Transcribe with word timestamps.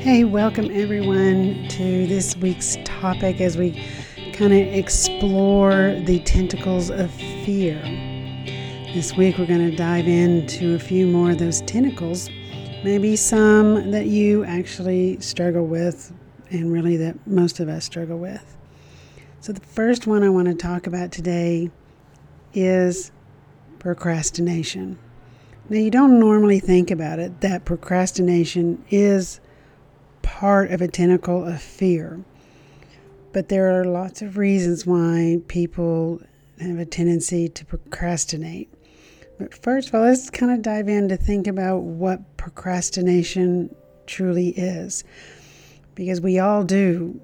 Hey, 0.00 0.24
welcome 0.24 0.70
everyone 0.72 1.68
to 1.68 2.06
this 2.06 2.34
week's 2.38 2.78
topic 2.86 3.38
as 3.42 3.58
we 3.58 3.72
kind 4.32 4.50
of 4.54 4.60
explore 4.60 5.94
the 6.06 6.20
tentacles 6.20 6.88
of 6.88 7.10
fear. 7.10 7.78
This 8.94 9.14
week 9.14 9.36
we're 9.36 9.44
going 9.44 9.70
to 9.70 9.76
dive 9.76 10.08
into 10.08 10.74
a 10.74 10.78
few 10.78 11.06
more 11.06 11.32
of 11.32 11.38
those 11.38 11.60
tentacles, 11.60 12.30
maybe 12.82 13.14
some 13.14 13.90
that 13.90 14.06
you 14.06 14.42
actually 14.44 15.20
struggle 15.20 15.66
with, 15.66 16.14
and 16.48 16.72
really 16.72 16.96
that 16.96 17.26
most 17.26 17.60
of 17.60 17.68
us 17.68 17.84
struggle 17.84 18.16
with. 18.16 18.56
So, 19.40 19.52
the 19.52 19.60
first 19.60 20.06
one 20.06 20.22
I 20.22 20.30
want 20.30 20.48
to 20.48 20.54
talk 20.54 20.86
about 20.86 21.12
today 21.12 21.70
is 22.54 23.12
procrastination. 23.78 24.98
Now, 25.68 25.76
you 25.76 25.90
don't 25.90 26.18
normally 26.18 26.58
think 26.58 26.90
about 26.90 27.18
it 27.18 27.42
that 27.42 27.66
procrastination 27.66 28.82
is 28.88 29.42
part 30.30 30.70
of 30.70 30.80
a 30.80 30.86
tentacle 30.86 31.44
of 31.44 31.60
fear. 31.60 32.20
But 33.32 33.48
there 33.48 33.78
are 33.78 33.84
lots 33.84 34.22
of 34.22 34.38
reasons 34.38 34.86
why 34.86 35.38
people 35.48 36.22
have 36.60 36.78
a 36.78 36.86
tendency 36.86 37.48
to 37.48 37.64
procrastinate. 37.64 38.72
But 39.38 39.52
first 39.52 39.88
of 39.88 39.96
all, 39.96 40.02
let's 40.02 40.30
kind 40.30 40.52
of 40.52 40.62
dive 40.62 40.88
in 40.88 41.08
to 41.08 41.16
think 41.16 41.48
about 41.48 41.78
what 41.78 42.36
procrastination 42.36 43.74
truly 44.06 44.50
is. 44.50 45.02
Because 45.96 46.20
we 46.20 46.38
all 46.38 46.62
do, 46.62 47.20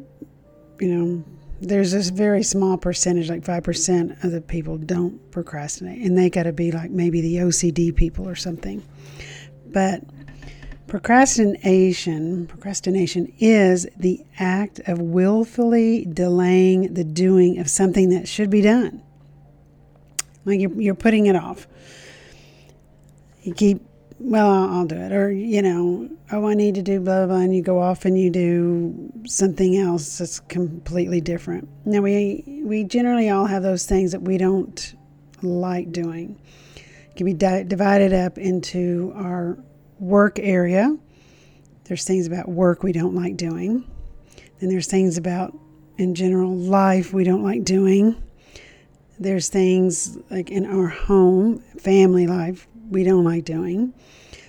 you 0.81 0.89
know, 0.89 1.25
there's 1.61 1.93
this 1.93 2.09
very 2.09 2.43
small 2.43 2.77
percentage, 2.77 3.31
like 3.31 3.45
5% 3.45 4.25
of 4.25 4.33
the 4.33 4.41
people 4.41 4.79
don't 4.79 5.31
procrastinate. 5.31 6.03
And 6.03 6.19
they 6.19 6.29
got 6.29 6.43
to 6.43 6.53
be 6.53 6.73
like 6.73 6.91
maybe 6.91 7.21
the 7.21 7.37
OCD 7.37 7.95
people 7.95 8.29
or 8.29 8.35
something. 8.35 8.83
But 9.67 10.03
Procrastination, 10.87 12.47
procrastination 12.47 13.33
is 13.41 13.89
the 13.97 14.25
act 14.39 14.79
of 14.87 15.01
willfully 15.01 16.05
delaying 16.05 16.95
the 16.95 17.03
doing 17.03 17.59
of 17.59 17.69
something 17.69 18.11
that 18.11 18.29
should 18.29 18.51
be 18.51 18.61
done. 18.61 19.03
Like 20.45 20.61
you're, 20.61 20.81
you're 20.81 20.95
putting 20.95 21.27
it 21.27 21.35
off. 21.35 21.67
You 23.43 23.53
keep, 23.53 23.83
well, 24.21 24.49
I'll, 24.49 24.71
I'll 24.71 24.87
do 24.87 24.95
it. 24.95 25.11
Or, 25.11 25.29
you 25.29 25.61
know, 25.61 26.09
oh, 26.31 26.47
I 26.47 26.55
need 26.55 26.77
to 26.77 26.83
do 26.83 27.01
blah, 27.01 27.27
blah, 27.27 27.37
and 27.37 27.55
you 27.55 27.63
go 27.63 27.81
off 27.81 28.05
and 28.05 28.17
you 28.17 28.31
do 28.31 29.13
something 29.27 29.77
else 29.77 30.19
that's 30.19 30.39
completely 30.39 31.21
different. 31.21 31.69
Now, 31.85 32.01
we, 32.01 32.63
we 32.65 32.85
generally 32.85 33.29
all 33.29 33.47
have 33.47 33.65
those 33.65 33.87
things 33.87 34.13
that 34.13 34.23
we 34.23 34.39
don't 34.39 34.95
like 35.43 35.91
doing. 35.91 36.39
It 36.77 37.17
can 37.17 37.27
be 37.27 37.35
di- 37.35 37.65
divided 37.65 38.13
up 38.13 38.39
into 38.39 39.13
our 39.17 39.59
work 39.99 40.39
area. 40.39 40.97
There's 41.85 42.05
things 42.05 42.27
about 42.27 42.49
work 42.49 42.83
we 42.83 42.93
don't 42.93 43.15
like 43.15 43.37
doing. 43.37 43.89
Then 44.61 44.71
there's 44.71 44.87
things 44.87 45.19
about, 45.19 45.57
in 45.99 46.15
general, 46.15 46.55
life 46.55 47.13
we 47.13 47.25
don't 47.25 47.43
like 47.43 47.65
doing. 47.65 48.21
There's 49.19 49.49
things 49.49 50.19
like 50.31 50.51
in 50.51 50.67
our 50.67 50.89
home, 50.89 51.61
family 51.79 52.27
life, 52.27 52.67
we 52.91 53.05
don't 53.05 53.25
like 53.25 53.45
doing. 53.45 53.95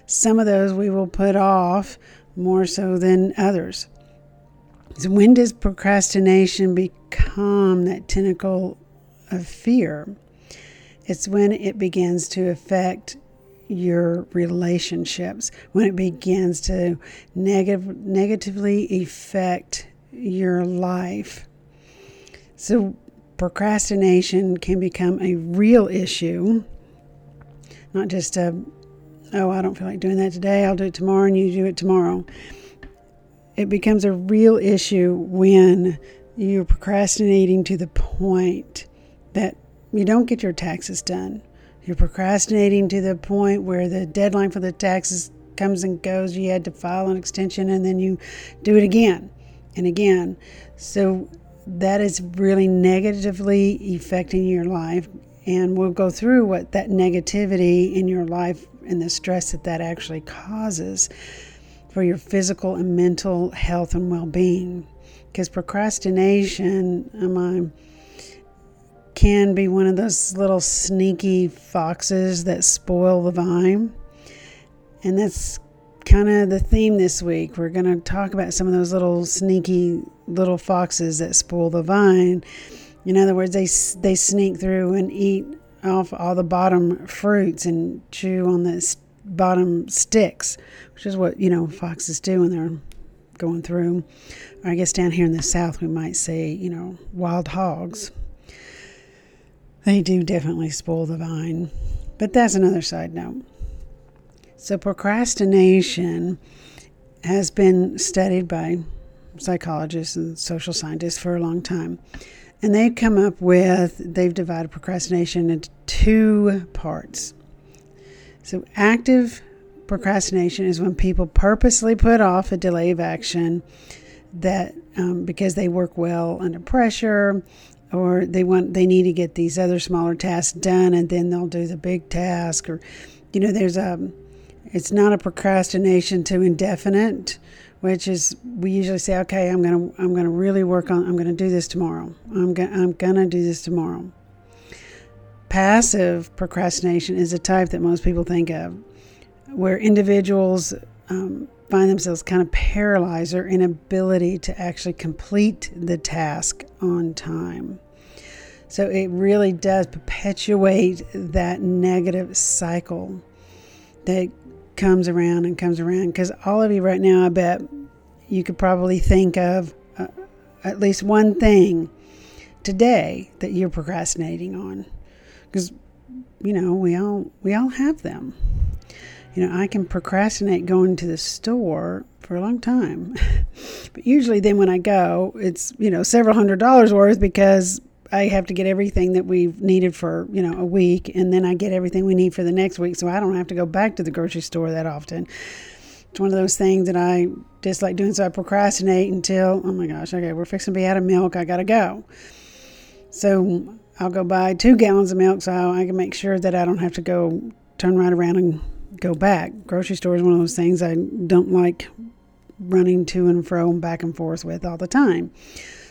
Some 0.06 0.40
of 0.40 0.46
those 0.46 0.74
we 0.74 0.90
will 0.90 1.08
put 1.08 1.36
off 1.36 1.98
more 2.36 2.66
so 2.66 2.98
than 2.98 3.34
others. 3.38 3.88
So, 4.98 5.10
when 5.12 5.34
does 5.34 5.54
procrastination 5.54 6.74
become 6.74 7.86
that 7.86 8.08
tentacle 8.08 8.78
of 9.32 9.46
fear? 9.46 10.16
It's 11.06 11.28
when 11.28 11.52
it 11.52 11.78
begins 11.78 12.28
to 12.30 12.50
affect 12.50 13.18
your 13.68 14.28
relationships, 14.34 15.52
when 15.72 15.88
it 15.88 15.96
begins 15.96 16.62
to 16.62 16.98
negative, 17.36 17.86
negatively 17.98 19.02
affect 19.02 19.88
your 20.12 20.66
life. 20.66 21.48
So, 22.56 22.96
procrastination 23.38 24.58
can 24.58 24.80
become 24.80 25.22
a 25.22 25.36
real 25.36 25.88
issue, 25.88 26.64
not 27.94 28.08
just 28.08 28.38
a, 28.38 28.56
oh, 29.34 29.52
I 29.52 29.62
don't 29.62 29.78
feel 29.78 29.88
like 29.88 30.00
doing 30.00 30.18
that 30.18 30.34
today, 30.34 30.66
I'll 30.66 30.76
do 30.76 30.86
it 30.86 30.94
tomorrow, 30.94 31.26
and 31.26 31.38
you 31.38 31.52
do 31.52 31.66
it 31.66 31.78
tomorrow. 31.78 32.26
It 33.56 33.70
becomes 33.70 34.06
a 34.06 34.12
real 34.12 34.58
issue 34.58 35.16
when 35.16 36.00
you're 36.36 36.66
procrastinating 36.66 37.64
to 37.66 37.78
the 37.78 37.88
point 37.88 38.88
that 39.34 39.56
you 39.92 40.06
don't 40.06 40.26
get 40.26 40.44
your 40.44 40.54
taxes 40.54 41.02
done 41.02 41.42
you're 41.88 41.96
procrastinating 41.96 42.90
to 42.90 43.00
the 43.00 43.16
point 43.16 43.64
where 43.64 43.88
the 43.88 44.06
deadline 44.06 44.52
for 44.52 44.60
the 44.60 44.74
taxes 44.74 45.32
comes 45.56 45.86
and 45.86 46.04
goes. 46.04 46.36
You 46.36 46.50
had 46.50 46.66
to 46.66 46.72
file 46.72 47.08
an 47.10 47.16
extension 47.16 47.70
and 47.70 47.86
then 47.86 47.98
you 47.98 48.18
do 48.62 48.76
it 48.76 48.84
again 48.84 49.30
and 49.78 49.88
again. 49.88 50.36
So 50.76 51.30
that 51.66 52.02
is 52.02 52.22
really 52.36 52.68
negatively 52.68 53.96
affecting 53.96 54.46
your 54.46 54.66
life. 54.66 55.08
And 55.46 55.78
we'll 55.78 55.92
go 55.92 56.10
through 56.10 56.46
what 56.46 56.74
that 56.74 56.90
negativity 56.90 57.96
in 57.96 58.10
your 58.10 58.26
life 58.26 58.66
and 58.86 59.02
the 59.02 59.10
stress 59.10 59.54
that 59.54 59.64
that 59.64 59.80
actually 59.80 60.22
causes 60.22 61.08
for 61.90 62.04
your 62.04 62.18
physical 62.18 62.76
and 62.76 62.98
mental 62.98 63.52
health 63.52 63.96
and 63.96 64.12
well 64.12 64.26
being. 64.26 64.86
Because 65.32 65.48
procrastination, 65.48 67.10
am 67.14 67.38
can 69.18 69.56
be 69.56 69.68
one 69.68 69.88
of 69.88 69.96
those 69.96 70.38
little 70.38 70.60
sneaky 70.60 71.48
foxes 71.48 72.44
that 72.44 72.64
spoil 72.64 73.24
the 73.24 73.32
vine. 73.32 73.92
And 75.04 75.18
that's 75.18 75.58
kind 76.06 76.30
of 76.30 76.52
the 76.52 76.60
theme 76.60 77.00
this 77.00 77.24
week. 77.24 77.58
We're 77.58 77.70
going 77.70 77.86
to 77.86 78.00
talk 78.00 78.36
about 78.36 78.54
some 78.54 78.68
of 78.68 78.74
those 78.74 78.94
little 78.94 79.26
sneaky 79.26 80.04
little 80.28 80.60
foxes 80.60 81.18
that 81.18 81.36
spoil 81.36 81.72
the 81.72 81.82
vine. 81.82 82.44
In 83.06 83.18
other 83.18 83.34
words, 83.34 83.54
they 83.54 83.66
they 84.02 84.14
sneak 84.14 84.60
through 84.60 84.94
and 84.94 85.12
eat 85.12 85.48
off 85.84 86.14
all 86.14 86.36
the 86.36 86.44
bottom 86.44 87.08
fruits 87.08 87.66
and 87.66 88.00
chew 88.12 88.46
on 88.48 88.62
the 88.62 88.96
bottom 89.26 89.90
sticks, 89.90 90.60
which 90.94 91.08
is 91.08 91.18
what 91.18 91.40
you 91.40 91.50
know 91.50 91.66
foxes 91.66 92.20
do 92.20 92.42
when 92.42 92.52
they're 92.52 92.78
going 93.40 93.64
through. 93.64 94.04
I 94.64 94.76
guess 94.76 94.94
down 94.94 95.10
here 95.10 95.26
in 95.26 95.32
the 95.32 95.42
south 95.42 95.82
we 95.82 95.88
might 95.88 96.16
say 96.16 96.52
you 96.52 96.70
know 96.70 97.00
wild 97.14 97.48
hogs. 97.48 98.12
They 99.88 100.02
do 100.02 100.22
definitely 100.22 100.70
spoil 100.70 101.06
the 101.06 101.16
vine. 101.16 101.72
But 102.18 102.34
that's 102.34 102.56
another 102.56 102.82
side 102.82 103.14
note. 103.14 103.42
So, 104.58 104.78
procrastination 104.78 106.38
has 107.24 107.50
been 107.50 107.98
studied 107.98 108.50
by 108.50 108.80
psychologists 109.38 110.18
and 110.18 110.38
social 110.38 110.74
scientists 110.74 111.18
for 111.18 111.38
a 111.38 111.40
long 111.40 111.62
time. 111.62 112.00
And 112.62 112.76
they've 112.76 112.94
come 112.94 113.18
up 113.18 113.40
with, 113.40 114.14
they've 114.14 114.34
divided 114.34 114.72
procrastination 114.72 115.50
into 115.50 115.70
two 115.86 116.68
parts. 116.74 117.34
So, 118.44 118.66
active 118.76 119.42
procrastination 119.88 120.66
is 120.66 120.82
when 120.82 120.96
people 120.96 121.28
purposely 121.28 121.96
put 121.96 122.20
off 122.20 122.52
a 122.52 122.58
delay 122.58 122.92
of 122.92 123.00
action 123.00 123.64
that 124.34 124.76
um, 124.98 125.24
because 125.24 125.56
they 125.56 125.70
work 125.70 125.98
well 125.98 126.40
under 126.42 126.60
pressure 126.60 127.42
or 127.92 128.26
they 128.26 128.44
want 128.44 128.74
they 128.74 128.86
need 128.86 129.04
to 129.04 129.14
get 129.14 129.36
these 129.36 129.58
other 129.58 129.80
smaller 129.80 130.16
tasks 130.16 130.54
done 130.54 130.94
and 130.94 131.10
then 131.10 131.30
they'll 131.30 131.48
do 131.48 131.68
the 131.68 131.78
big 131.78 132.10
task 132.10 132.70
or 132.70 132.82
you 133.34 133.40
know 133.40 133.52
there's 133.52 133.78
a 133.78 134.10
it's 134.66 134.92
not 134.92 135.14
a 135.14 135.18
procrastination 135.18 136.24
to 136.24 136.42
indefinite 136.42 137.38
which 137.82 138.08
is 138.08 138.36
we 138.44 138.72
usually 138.72 138.98
say 138.98 139.18
okay 139.18 139.50
i'm 139.50 139.62
going 139.62 139.92
to 139.92 140.02
i'm 140.02 140.14
going 140.14 140.26
to 140.26 140.30
really 140.30 140.64
work 140.64 140.92
on 140.92 141.06
i'm 141.06 141.14
going 141.14 141.28
to 141.28 141.34
do 141.34 141.50
this 141.50 141.68
tomorrow. 141.68 142.14
I'm 142.32 142.54
going 142.54 142.74
i'm 142.74 142.94
going 142.94 143.16
to 143.16 143.26
do 143.26 143.44
this 143.44 143.62
tomorrow. 143.62 144.12
Passive 145.50 146.36
procrastination 146.36 147.16
is 147.16 147.32
a 147.32 147.40
type 147.40 147.70
that 147.70 147.80
most 147.82 148.04
people 148.04 148.24
think 148.24 148.50
of 148.50 148.78
where 149.48 149.78
individuals 149.78 150.74
um, 151.10 151.48
find 151.70 151.90
themselves 151.90 152.24
kind 152.24 152.42
of 152.42 152.52
paralyzed 152.52 153.34
or 153.34 153.48
inability 153.48 154.38
to 154.40 154.60
actually 154.60 154.94
complete 154.94 155.72
the 155.76 155.98
task 155.98 156.64
on 156.82 157.14
time. 157.14 157.80
So 158.70 158.90
it 158.90 159.08
really 159.08 159.54
does 159.54 159.88
perpetuate 159.88 161.04
that 161.14 161.62
negative 161.62 162.36
cycle 162.36 163.22
that 164.06 164.30
comes 164.76 165.08
around 165.08 165.46
and 165.46 165.58
comes 165.58 165.80
around. 165.80 166.08
Because 166.08 166.32
all 166.46 166.62
of 166.62 166.72
you 166.72 166.82
right 166.82 167.00
now, 167.02 167.26
I 167.26 167.30
bet 167.30 167.62
you 168.30 168.44
could 168.44 168.58
probably 168.58 169.00
think 169.00 169.38
of 169.38 169.74
a, 169.98 170.10
at 170.64 170.80
least 170.80 171.04
one 171.04 171.40
thing 171.40 171.90
today 172.64 173.32
that 173.40 173.52
you're 173.52 173.70
procrastinating 173.70 174.54
on 174.54 174.86
because 175.46 175.72
you 176.42 176.52
know 176.52 176.74
we 176.74 176.98
all 176.98 177.32
we 177.42 177.54
all 177.54 177.70
have 177.70 178.02
them 178.02 178.34
you 179.38 179.46
know 179.48 179.56
i 179.56 179.68
can 179.68 179.86
procrastinate 179.86 180.66
going 180.66 180.96
to 180.96 181.06
the 181.06 181.18
store 181.18 182.04
for 182.22 182.36
a 182.36 182.42
long 182.42 182.60
time 182.60 183.16
but 183.94 184.06
usually 184.06 184.40
then 184.40 184.58
when 184.58 184.68
i 184.68 184.80
go 184.80 185.32
it's 185.36 185.72
you 185.78 185.92
know 185.92 186.02
several 186.02 186.34
hundred 186.34 186.58
dollars 186.58 186.92
worth 186.92 187.20
because 187.20 187.80
I 188.12 188.28
have 188.28 188.46
to 188.46 188.54
get 188.54 188.66
everything 188.66 189.14
that 189.14 189.26
we've 189.26 189.62
needed 189.62 189.96
for, 189.96 190.28
you 190.32 190.42
know, 190.42 190.58
a 190.58 190.66
week 190.66 191.12
and 191.14 191.34
then 191.34 191.46
I 191.46 191.56
get 191.56 191.74
everything 191.74 192.06
we 192.06 192.16
need 192.16 192.34
for 192.34 192.42
the 192.44 192.52
next 192.52 192.80
week 192.80 192.96
so 192.96 193.08
I 193.08 193.20
don't 193.20 193.36
have 193.36 193.48
to 193.48 193.54
go 193.54 193.66
back 193.66 193.98
to 193.98 194.04
the 194.04 194.12
grocery 194.12 194.40
store 194.40 194.72
that 194.72 194.86
often. 194.86 195.28
It's 196.10 196.20
one 196.20 196.28
of 196.28 196.36
those 196.36 196.56
things 196.56 196.88
that 196.88 196.96
I 196.96 197.28
dislike 197.62 197.98
doing 197.98 198.14
so 198.14 198.26
I 198.26 198.30
procrastinate 198.30 199.12
until, 199.12 199.62
oh 199.64 199.74
my 199.74 199.88
gosh, 199.88 200.14
okay, 200.14 200.32
we're 200.32 200.46
fixing 200.46 200.74
to 200.74 200.80
be 200.80 200.86
out 200.86 200.96
of 200.96 201.04
milk, 201.04 201.36
I 201.36 201.44
got 201.44 201.58
to 201.58 201.66
go. 201.66 202.06
So 203.10 203.78
I'll 204.00 204.10
go 204.10 204.24
buy 204.24 204.54
2 204.54 204.78
gallons 204.78 205.12
of 205.12 205.18
milk 205.18 205.42
so 205.42 205.52
I 205.52 205.86
can 205.86 205.98
make 205.98 206.14
sure 206.14 206.40
that 206.40 206.56
I 206.56 206.64
don't 206.64 206.78
have 206.78 206.94
to 206.94 207.02
go 207.02 207.42
turn 207.78 207.98
right 207.98 208.14
around 208.14 208.38
and 208.38 208.62
go 208.96 209.14
back. 209.14 209.52
Grocery 209.66 209.96
store 209.96 210.16
is 210.16 210.24
one 210.24 210.34
of 210.34 210.40
those 210.40 210.56
things 210.56 210.82
I 210.82 210.96
don't 210.96 211.52
like 211.52 211.90
running 212.60 213.06
to 213.06 213.28
and 213.28 213.48
fro 213.48 213.70
and 213.70 213.82
back 213.82 214.04
and 214.04 214.16
forth 214.16 214.44
with 214.44 214.66
all 214.66 214.78
the 214.78 214.88
time. 214.88 215.32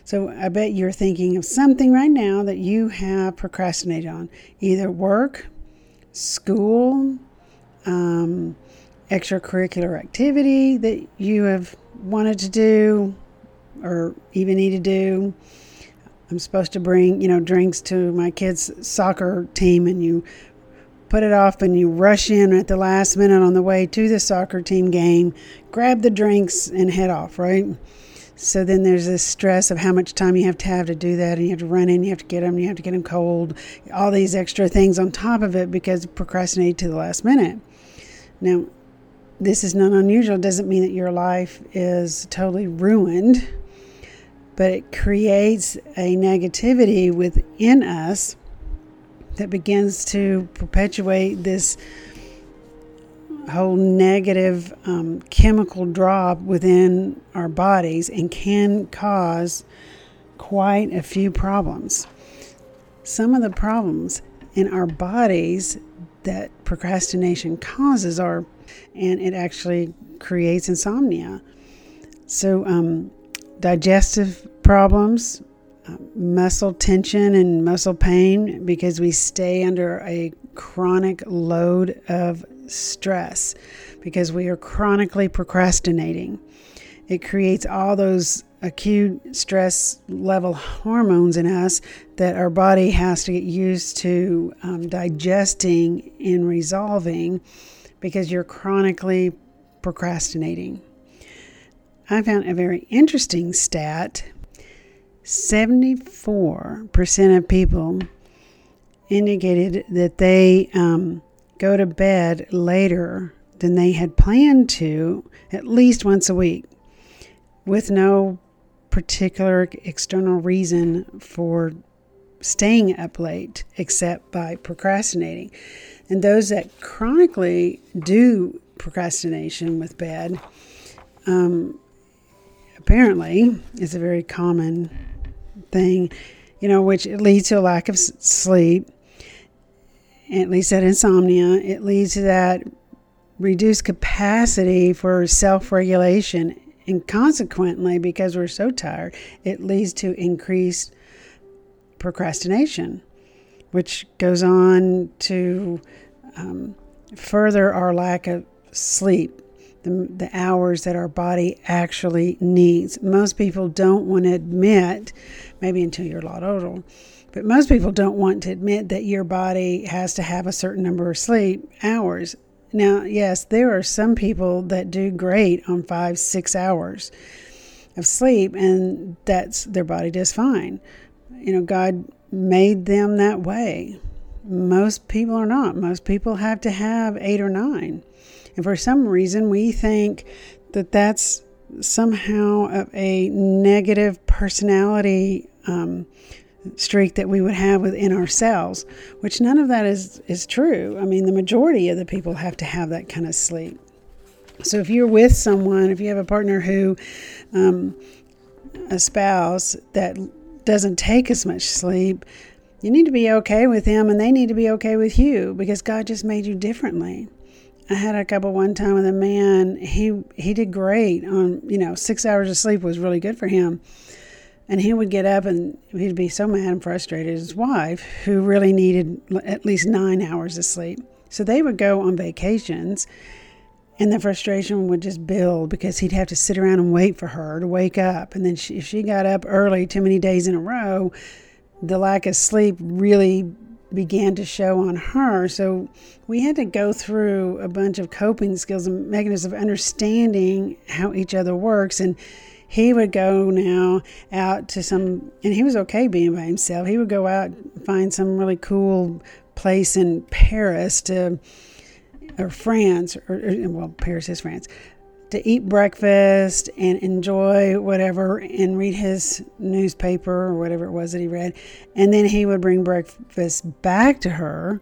So 0.05 0.29
I 0.29 0.49
bet 0.49 0.73
you're 0.73 0.93
thinking 0.93 1.37
of 1.37 1.45
something 1.45 1.93
right 1.93 2.11
now 2.11 2.43
that 2.45 2.59
you 2.59 2.89
have 2.89 3.37
procrastinated 3.37 4.09
on 4.09 4.29
either 4.61 4.91
work, 4.91 5.47
school, 6.13 7.19
um, 7.87 8.57
extracurricular 9.11 9.99
activity 9.99 10.77
that 10.77 11.07
you 11.19 11.45
have 11.45 11.77
wanted 12.03 12.39
to 12.41 12.49
do 12.49 13.15
or 13.83 14.15
even 14.33 14.57
need 14.57 14.71
to 14.71 14.79
do. 14.79 15.35
I'm 16.31 16.39
supposed 16.39 16.73
to 16.73 16.81
bring, 16.81 17.21
you 17.21 17.29
know, 17.29 17.39
drinks 17.39 17.81
to 17.83 18.11
my 18.13 18.31
kids' 18.33 18.71
soccer 18.87 19.47
team, 19.55 19.87
and 19.87 20.03
you 20.03 20.25
put 21.09 21.23
it 21.23 21.33
off 21.33 21.63
and 21.63 21.79
you 21.79 21.89
rush 21.89 22.31
in 22.31 22.53
at 22.53 22.69
the 22.69 22.77
last 22.77 23.17
minute 23.17 23.43
on 23.43 23.55
the 23.55 23.63
way 23.63 23.87
to 23.87 24.09
the 24.09 24.21
soccer 24.21 24.61
team 24.61 24.91
game, 24.91 25.35
grab 25.71 26.03
the 26.03 26.11
drinks, 26.11 26.69
and 26.69 26.91
head 26.91 27.11
off, 27.11 27.39
right? 27.39 27.65
So 28.35 28.65
then 28.65 28.83
there's 28.83 29.07
this 29.07 29.23
stress 29.23 29.71
of 29.71 29.79
how 29.79 29.93
much 29.93 30.13
time 30.15 30.37
you 30.37 30.45
have 30.45 30.59
to 30.59 30.67
have 30.67 30.87
to 30.87 30.95
do 30.95 31.17
that, 31.17 31.39
and 31.39 31.47
you 31.47 31.51
have 31.51 31.61
to 31.61 31.67
run 31.67 31.89
in, 31.89 32.05
you 32.05 32.11
have 32.11 32.19
to 32.19 32.25
get 32.27 32.41
them, 32.41 32.59
you 32.59 32.67
have 32.67 32.77
to 32.77 32.83
get 32.83 32.91
them 32.91 33.03
cold, 33.03 33.57
all 33.95 34.11
these 34.11 34.35
extra 34.35 34.69
things 34.69 34.99
on 34.99 35.11
top 35.11 35.43
of 35.43 35.57
it 35.57 35.71
because 35.71 36.05
procrastinate 36.05 36.77
to 36.79 36.89
the 36.89 36.97
last 36.97 37.25
minute. 37.25 37.59
Now, 38.41 38.67
this 39.41 39.65
is 39.65 39.75
not 39.75 39.93
unusual. 39.93 40.37
It 40.37 40.43
doesn't 40.43 40.69
mean 40.69 40.83
that 40.83 40.93
your 40.93 41.13
life 41.13 41.63
is 41.73 42.27
totally 42.31 42.67
ruined, 42.67 43.49
but 44.55 44.71
it 44.71 44.93
creates 44.93 45.77
a 45.97 46.17
negativity 46.17 47.15
within 47.15 47.83
us 47.83 48.37
that 49.37 49.51
begins 49.51 50.05
to 50.07 50.49
perpetuate 50.55 51.35
this 51.37 51.77
whole 53.51 53.77
negative 53.77 54.75
um, 54.87 55.21
chemical 55.31 55.87
drop 55.87 56.41
within 56.41 57.21
our 57.35 57.49
bodies 57.49 58.09
and 58.09 58.31
can 58.31 58.87
cause 58.87 59.65
quite 60.39 60.93
a 60.93 61.03
few 61.03 61.31
problems. 61.31 62.07
Some 63.05 63.35
of 63.35 63.43
the 63.43 63.51
problems 63.51 64.23
in 64.55 64.73
our 64.73 64.87
bodies 64.87 65.79
that 66.25 66.51
procrastination 66.65 67.57
causes 67.57 68.19
are, 68.19 68.45
and 68.95 69.21
it 69.21 69.33
actually 69.33 69.95
creates 70.19 70.69
insomnia. 70.69 71.41
So, 72.27 72.67
um, 72.67 73.11
digestive 73.61 74.49
problems, 74.63 75.43
muscle 76.15 76.75
tension, 76.75 77.35
and 77.35 77.65
muscle 77.65 77.95
pain 77.95 78.65
because 78.65 79.01
we 79.01 79.11
stay 79.11 79.65
under 79.65 80.01
a 80.01 80.33
chronic 80.55 81.23
load 81.27 82.01
of 82.09 82.45
stress 82.67 83.55
because 84.01 84.33
we 84.33 84.49
are 84.49 84.57
chronically 84.57 85.29
procrastinating. 85.29 86.39
It 87.09 87.19
creates 87.19 87.67
all 87.67 87.95
those 87.95 88.45
acute 88.63 89.37
stress 89.37 90.01
level 90.09 90.55
hormones 90.55 91.37
in 91.37 91.47
us 91.47 91.81
that 92.17 92.37
our 92.37 92.51
body 92.51 92.91
has 92.91 93.25
to 93.25 93.33
get 93.33 93.45
used 93.45 93.99
to 93.99 94.53
um, 94.63 94.89
digesting 94.89 96.11
and 96.19 96.49
resolving 96.49 97.41
because 98.01 98.31
you're 98.31 98.45
chronically 98.45 99.33
procrastinating. 99.83 100.81
I 102.09 102.23
found 102.23 102.49
a 102.49 102.55
very 102.55 102.87
interesting 102.91 103.53
stat 103.53 104.25
74% 105.27 107.37
of 107.37 107.49
people 107.49 107.99
indicated 109.09 109.85
that 109.91 110.19
they 110.19 110.71
um, 110.73 111.21
go 111.59 111.77
to 111.77 111.85
bed 111.85 112.47
later 112.53 113.35
than 113.59 113.75
they 113.75 113.91
had 113.91 114.17
planned 114.17 114.71
to 114.71 115.29
at 115.51 115.67
least 115.67 116.05
once 116.05 116.29
a 116.29 116.35
week 116.35 116.65
with 117.65 117.91
no 117.91 118.39
particular 118.91 119.69
external 119.83 120.41
reason 120.41 121.05
for 121.19 121.73
staying 122.41 122.97
up 122.97 123.19
late 123.19 123.65
except 123.77 124.31
by 124.31 124.55
procrastinating. 124.55 125.51
And 126.09 126.23
those 126.23 126.51
that 126.51 126.81
chronically 126.81 127.81
do 127.99 128.61
procrastination 128.79 129.81
with 129.81 129.99
bed, 129.99 130.39
um, 131.27 131.81
apparently, 132.79 133.61
is 133.81 133.97
a 133.97 133.99
very 133.99 134.23
common 134.23 134.89
thing, 135.71 136.11
you 136.61 136.69
know, 136.69 136.83
which 136.83 137.07
leads 137.07 137.49
to 137.49 137.59
a 137.59 137.61
lack 137.61 137.89
of 137.89 137.99
sleep 137.99 138.89
it 140.29 140.51
leads 140.51 140.69
to 140.71 140.77
that 140.77 140.83
insomnia. 140.83 141.55
It 141.55 141.83
leads 141.83 142.15
to 142.15 142.23
that 142.23 142.63
reduced 143.39 143.85
capacity 143.85 144.93
for 144.93 145.27
self 145.27 145.71
regulation. 145.71 146.61
And 146.87 147.07
consequently, 147.07 147.99
because 147.99 148.37
we're 148.37 148.49
so 148.49 148.71
tired, 148.71 149.15
it 149.45 149.61
leads 149.61 149.93
to 149.95 150.13
increased 150.21 150.95
procrastination, 151.99 153.03
which 153.73 154.07
goes 154.19 154.43
on 154.43 155.11
to 155.21 155.81
um, 156.37 156.77
further 157.17 157.73
our 157.73 157.93
lack 157.93 158.27
of 158.29 158.45
sleep, 158.71 159.43
the, 159.87 160.09
the 160.15 160.31
hours 160.33 160.85
that 160.85 160.97
our 160.97 161.09
body 161.09 161.59
actually 161.67 162.37
needs. 162.41 163.01
Most 163.03 163.39
people 163.39 163.69
don't 163.69 164.07
want 164.07 164.25
to 164.25 164.35
admit, 164.35 165.13
maybe 165.61 165.83
until 165.83 166.07
you're 166.07 166.21
a 166.21 166.27
lot 166.27 166.43
older 166.43 166.83
but 167.37 167.45
most 167.45 167.69
people 167.69 167.93
don't 167.93 168.17
want 168.17 168.43
to 168.43 168.51
admit 168.51 168.89
that 168.89 169.05
your 169.05 169.23
body 169.23 169.85
has 169.85 170.15
to 170.15 170.23
have 170.23 170.47
a 170.47 170.53
certain 170.53 170.83
number 170.83 171.11
of 171.11 171.19
sleep 171.19 171.71
hours. 171.83 172.35
Now, 172.73 173.03
yes, 173.03 173.45
there 173.45 173.77
are 173.77 173.83
some 173.83 174.15
people 174.15 174.63
that 174.63 174.91
do 174.91 175.11
great 175.11 175.63
on 175.69 175.83
five, 175.83 176.19
six 176.19 176.57
hours 176.57 177.13
of 177.95 178.07
sleep, 178.07 178.55
and 178.55 179.19
that's 179.27 179.65
their 179.65 179.85
body 179.85 180.11
does 180.11 180.33
fine. 180.33 180.81
You 181.39 181.53
know, 181.53 181.61
God 181.61 182.07
made 182.33 182.87
them 182.87 183.19
that 183.19 183.43
way. 183.43 184.01
Most 184.43 185.07
people 185.07 185.35
are 185.35 185.45
not. 185.45 185.77
Most 185.77 186.07
people 186.07 186.37
have 186.37 186.63
to 186.63 186.71
have 186.71 187.19
eight 187.21 187.43
or 187.43 187.51
nine. 187.51 188.03
And 188.57 188.65
for 188.65 188.77
some 188.77 189.07
reason, 189.07 189.51
we 189.51 189.73
think 189.73 190.25
that 190.73 190.93
that's 190.93 191.43
somehow 191.81 192.87
a 192.93 193.29
negative 193.31 194.25
personality 194.27 195.49
um, 195.67 196.07
streak 196.77 197.15
that 197.15 197.29
we 197.29 197.41
would 197.41 197.55
have 197.55 197.81
within 197.81 198.13
ourselves, 198.13 198.85
which 199.21 199.41
none 199.41 199.59
of 199.59 199.69
that 199.69 199.87
is, 199.87 200.21
is 200.27 200.47
true. 200.47 200.99
I 200.99 201.05
mean, 201.05 201.27
the 201.27 201.33
majority 201.33 201.89
of 201.89 201.99
the 201.99 202.05
people 202.05 202.35
have 202.35 202.57
to 202.59 202.65
have 202.65 202.89
that 202.91 203.09
kind 203.09 203.27
of 203.27 203.35
sleep. 203.35 203.79
So 204.63 204.79
if 204.79 204.89
you're 204.89 205.07
with 205.07 205.35
someone, 205.37 205.91
if 205.91 206.01
you 206.01 206.09
have 206.09 206.19
a 206.19 206.25
partner 206.25 206.61
who, 206.61 206.97
um, 207.53 207.95
a 208.91 208.99
spouse 208.99 209.77
that 209.93 210.17
doesn't 210.65 210.97
take 210.97 211.31
as 211.31 211.47
much 211.47 211.63
sleep, 211.63 212.25
you 212.83 212.91
need 212.91 213.07
to 213.07 213.13
be 213.13 213.31
okay 213.31 213.67
with 213.67 213.85
them 213.85 214.09
and 214.09 214.21
they 214.21 214.33
need 214.33 214.49
to 214.49 214.55
be 214.55 214.71
okay 214.71 214.97
with 214.97 215.19
you 215.19 215.55
because 215.55 215.83
God 215.83 216.07
just 216.07 216.25
made 216.25 216.47
you 216.47 216.55
differently. 216.55 217.29
I 217.89 217.95
had 217.95 218.15
a 218.15 218.25
couple 218.25 218.53
one 218.53 218.75
time 218.75 218.95
with 218.95 219.07
a 219.07 219.13
man. 219.13 219.77
He 219.77 220.23
he 220.35 220.55
did 220.55 220.73
great 220.73 221.25
on 221.25 221.63
you 221.69 221.79
know 221.79 221.95
six 221.95 222.27
hours 222.27 222.51
of 222.51 222.57
sleep 222.57 222.83
was 222.83 222.99
really 222.99 223.21
good 223.21 223.39
for 223.39 223.47
him 223.47 223.81
and 224.69 224.81
he 224.81 224.93
would 224.93 225.11
get 225.11 225.25
up 225.25 225.45
and 225.45 225.79
he'd 225.93 226.15
be 226.15 226.29
so 226.29 226.47
mad 226.47 226.67
and 226.67 226.83
frustrated. 226.83 227.33
His 227.33 227.55
wife, 227.55 228.03
who 228.25 228.43
really 228.43 228.73
needed 228.73 229.21
at 229.45 229.65
least 229.65 229.87
nine 229.87 230.21
hours 230.23 230.59
of 230.59 230.65
sleep. 230.65 230.99
So 231.29 231.45
they 231.45 231.63
would 231.63 231.77
go 231.77 232.01
on 232.03 232.17
vacations 232.17 233.07
and 233.99 234.13
the 234.13 234.21
frustration 234.21 234.89
would 234.89 235.03
just 235.03 235.27
build 235.27 235.71
because 235.71 235.99
he'd 235.99 236.13
have 236.13 236.29
to 236.29 236.37
sit 236.37 236.59
around 236.59 236.81
and 236.81 236.93
wait 236.93 237.17
for 237.17 237.29
her 237.29 237.61
to 237.61 237.67
wake 237.67 237.97
up. 237.97 238.35
And 238.35 238.45
then 238.45 238.57
she, 238.57 238.77
if 238.77 238.87
she 238.87 239.03
got 239.03 239.25
up 239.25 239.45
early 239.47 239.87
too 239.87 240.03
many 240.03 240.19
days 240.19 240.47
in 240.47 240.55
a 240.55 240.61
row, 240.61 241.13
the 241.83 241.99
lack 241.99 242.27
of 242.27 242.37
sleep 242.37 242.77
really 242.81 243.55
began 243.97 244.37
to 244.37 244.45
show 244.45 244.79
on 244.89 244.95
her. 244.95 245.49
So 245.49 245.89
we 246.29 246.41
had 246.41 246.55
to 246.57 246.65
go 246.65 246.93
through 246.93 247.59
a 247.59 247.69
bunch 247.69 247.99
of 247.99 248.11
coping 248.11 248.57
skills 248.57 248.87
and 248.87 249.11
mechanisms 249.11 249.53
of 249.53 249.61
understanding 249.61 250.77
how 250.89 251.13
each 251.13 251.35
other 251.35 251.57
works. 251.57 251.99
And 251.99 252.15
he 252.69 252.93
would 252.93 253.11
go 253.11 253.51
now 253.51 254.03
out 254.31 254.69
to 254.69 254.83
some, 254.83 255.33
and 255.43 255.53
he 255.53 255.65
was 255.65 255.75
okay 255.77 256.07
being 256.07 256.35
by 256.35 256.43
himself. 256.43 256.87
He 256.87 256.99
would 256.99 257.09
go 257.09 257.27
out 257.27 257.51
find 257.85 258.13
some 258.13 258.37
really 258.37 258.57
cool 258.57 259.21
place 259.55 259.97
in 259.97 260.23
Paris 260.23 261.01
to, 261.03 261.39
or 262.39 262.51
France, 262.51 263.17
or, 263.29 263.37
or 263.37 263.69
well, 263.69 263.89
Paris 263.89 264.29
is 264.29 264.41
France, 264.41 264.69
to 265.31 265.49
eat 265.49 265.69
breakfast 265.69 266.71
and 266.79 266.99
enjoy 267.01 267.81
whatever 267.81 268.39
and 268.39 268.79
read 268.79 268.95
his 268.95 269.45
newspaper 269.59 270.33
or 270.33 270.55
whatever 270.55 270.85
it 270.85 270.93
was 270.93 271.13
that 271.13 271.21
he 271.21 271.27
read. 271.27 271.55
And 271.95 272.13
then 272.13 272.27
he 272.27 272.47
would 272.47 272.61
bring 272.61 272.85
breakfast 272.85 273.83
back 273.83 274.21
to 274.21 274.31
her 274.31 274.81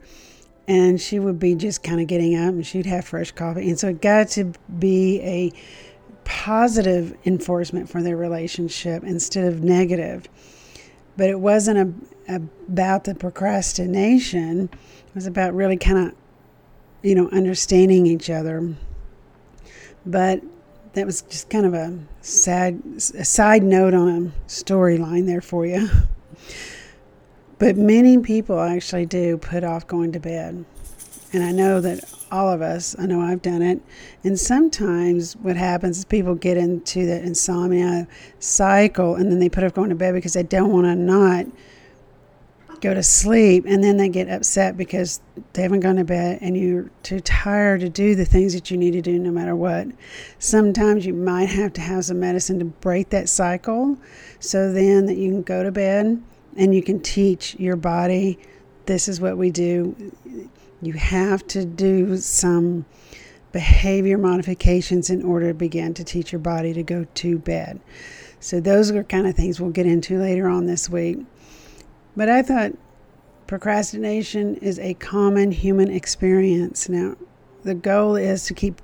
and 0.66 1.00
she 1.00 1.18
would 1.18 1.38
be 1.38 1.54
just 1.54 1.82
kind 1.82 2.00
of 2.00 2.06
getting 2.06 2.36
up 2.36 2.54
and 2.54 2.66
she'd 2.66 2.86
have 2.86 3.04
fresh 3.04 3.32
coffee. 3.32 3.68
And 3.68 3.78
so 3.78 3.88
it 3.88 4.00
got 4.00 4.28
to 4.30 4.52
be 4.78 5.20
a 5.20 5.52
positive 6.24 7.16
enforcement 7.24 7.88
for 7.88 8.02
their 8.02 8.16
relationship 8.16 9.04
instead 9.04 9.44
of 9.44 9.62
negative. 9.62 10.28
But 11.16 11.28
it 11.28 11.38
wasn't 11.38 11.96
a, 12.28 12.42
about 12.68 13.04
the 13.04 13.14
procrastination, 13.14 14.70
it 14.72 15.14
was 15.14 15.26
about 15.26 15.54
really 15.54 15.76
kind 15.76 16.08
of, 16.08 16.14
you 17.02 17.14
know, 17.14 17.28
understanding 17.28 18.06
each 18.06 18.30
other. 18.30 18.74
But 20.06 20.42
that 20.92 21.06
was 21.06 21.22
just 21.22 21.50
kind 21.50 21.66
of 21.66 21.74
a 21.74 21.98
sad 22.20 22.80
a 22.96 23.24
side 23.24 23.62
note 23.62 23.94
on 23.94 24.08
a 24.08 24.48
storyline 24.48 25.26
there 25.26 25.40
for 25.40 25.66
you. 25.66 25.88
But 27.56 27.76
many 27.76 28.18
people 28.18 28.60
actually 28.60 29.06
do 29.06 29.38
put 29.38 29.62
off 29.62 29.86
going 29.86 30.12
to 30.12 30.20
bed. 30.20 30.64
And 31.32 31.42
I 31.42 31.52
know 31.52 31.80
that 31.80 32.04
all 32.30 32.48
of 32.48 32.62
us, 32.62 32.96
I 32.98 33.06
know 33.06 33.20
I've 33.20 33.42
done 33.42 33.62
it. 33.62 33.80
And 34.22 34.38
sometimes 34.38 35.34
what 35.36 35.56
happens 35.56 35.98
is 35.98 36.04
people 36.04 36.34
get 36.34 36.56
into 36.56 37.06
the 37.06 37.22
insomnia 37.22 38.06
cycle 38.38 39.14
and 39.14 39.30
then 39.30 39.38
they 39.38 39.48
put 39.48 39.64
off 39.64 39.74
going 39.74 39.90
to 39.90 39.94
bed 39.94 40.14
because 40.14 40.34
they 40.34 40.42
don't 40.42 40.72
want 40.72 40.86
to 40.86 40.94
not 40.94 41.46
go 42.80 42.94
to 42.94 43.02
sleep. 43.02 43.64
And 43.66 43.82
then 43.82 43.96
they 43.96 44.08
get 44.08 44.28
upset 44.28 44.76
because 44.76 45.20
they 45.52 45.62
haven't 45.62 45.80
gone 45.80 45.96
to 45.96 46.04
bed 46.04 46.38
and 46.40 46.56
you're 46.56 46.90
too 47.02 47.20
tired 47.20 47.80
to 47.80 47.88
do 47.88 48.14
the 48.14 48.24
things 48.24 48.54
that 48.54 48.70
you 48.70 48.76
need 48.76 48.92
to 48.92 49.02
do 49.02 49.18
no 49.18 49.30
matter 49.30 49.56
what. 49.56 49.88
Sometimes 50.38 51.06
you 51.06 51.14
might 51.14 51.48
have 51.48 51.72
to 51.74 51.80
have 51.80 52.04
some 52.04 52.20
medicine 52.20 52.58
to 52.58 52.64
break 52.64 53.10
that 53.10 53.28
cycle 53.28 53.98
so 54.40 54.72
then 54.72 55.06
that 55.06 55.16
you 55.16 55.30
can 55.30 55.42
go 55.42 55.62
to 55.62 55.72
bed 55.72 56.22
and 56.56 56.74
you 56.74 56.82
can 56.82 57.00
teach 57.00 57.56
your 57.56 57.76
body 57.76 58.38
this 58.86 59.08
is 59.08 59.20
what 59.20 59.38
we 59.38 59.50
do. 59.50 60.12
You 60.82 60.92
have 60.94 61.46
to 61.48 61.64
do 61.64 62.16
some 62.18 62.84
behavior 63.52 64.18
modifications 64.18 65.10
in 65.10 65.22
order 65.22 65.48
to 65.48 65.54
begin 65.54 65.94
to 65.94 66.04
teach 66.04 66.32
your 66.32 66.40
body 66.40 66.72
to 66.74 66.82
go 66.82 67.06
to 67.14 67.38
bed. 67.38 67.80
So, 68.40 68.60
those 68.60 68.90
are 68.90 69.02
kind 69.04 69.26
of 69.26 69.34
things 69.34 69.60
we'll 69.60 69.70
get 69.70 69.86
into 69.86 70.18
later 70.18 70.48
on 70.48 70.66
this 70.66 70.90
week. 70.90 71.18
But 72.16 72.28
I 72.28 72.42
thought 72.42 72.72
procrastination 73.46 74.56
is 74.56 74.78
a 74.78 74.94
common 74.94 75.50
human 75.50 75.90
experience. 75.90 76.88
Now, 76.88 77.16
the 77.64 77.74
goal 77.74 78.16
is 78.16 78.44
to 78.46 78.54
keep 78.54 78.80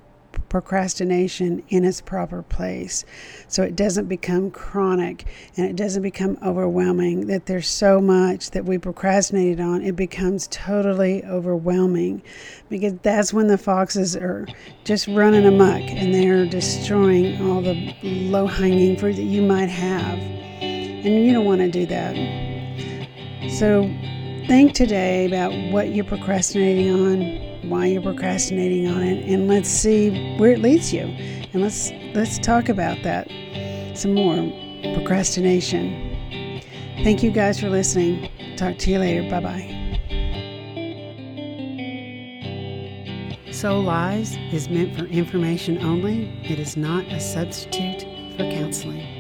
procrastination 0.49 1.63
in 1.69 1.85
its 1.85 2.01
proper 2.01 2.43
place 2.43 3.05
so 3.47 3.63
it 3.63 3.77
doesn't 3.77 4.07
become 4.07 4.51
chronic 4.51 5.25
and 5.57 5.67
it 5.67 5.77
doesn't 5.77 6.03
become 6.03 6.37
overwhelming 6.45 7.29
that 7.29 7.47
there's 7.47 7.69
so 7.69 8.01
much 8.01 8.51
that 8.51 8.65
we 8.65 8.77
procrastinated 8.77 9.61
on 9.61 9.81
it 9.83 9.95
becomes 9.95 10.49
totally 10.51 11.25
overwhelming. 11.25 12.23
Because 12.69 12.95
that's 13.03 13.33
when 13.33 13.47
the 13.47 13.59
foxes 13.59 14.17
are 14.17 14.47
just 14.85 15.07
running 15.09 15.47
amok 15.47 15.83
and 15.83 16.13
they're 16.13 16.47
destroying 16.47 17.41
all 17.49 17.63
the 17.63 17.95
low 18.03 18.47
hanging 18.47 18.97
fruit 18.97 19.17
that 19.17 19.23
you 19.23 19.43
might 19.43 19.69
have. 19.69 20.19
And 20.61 21.25
you 21.25 21.33
don't 21.33 21.47
want 21.47 21.61
to 21.61 21.71
do 21.71 21.87
that 21.87 22.50
so 23.49 23.83
think 24.47 24.75
today 24.75 25.27
about 25.27 25.53
what 25.73 25.95
you're 25.95 26.05
procrastinating 26.05 26.91
on 26.93 27.69
why 27.69 27.87
you're 27.87 28.03
procrastinating 28.03 28.89
on 28.89 29.03
it 29.03 29.25
and 29.29 29.49
let's 29.49 29.69
see 29.69 30.37
where 30.39 30.53
it 30.53 30.61
leads 30.61 30.93
you. 30.93 31.03
And 31.53 31.63
let's 31.63 31.93
let's 32.15 32.39
talk 32.39 32.69
about 32.69 33.03
that 33.03 33.29
some 33.95 34.15
more. 34.15 34.37
Procrastination. 34.95 36.61
Thank 37.05 37.23
you 37.23 37.31
guys 37.31 37.61
for 37.61 37.69
listening. 37.69 38.29
Talk 38.57 38.79
to 38.79 38.91
you 38.91 38.99
later. 38.99 39.29
Bye 39.31 39.41
bye 39.41 39.81
Soul 43.53 43.83
Lies 43.83 44.39
is 44.53 44.71
meant 44.71 44.97
for 44.97 45.05
information 45.05 45.79
only. 45.85 46.31
It 46.45 46.59
is 46.59 46.79
not 46.79 47.05
a 47.13 47.21
substitute 47.21 48.03
for 48.33 48.51
counseling. 48.51 49.20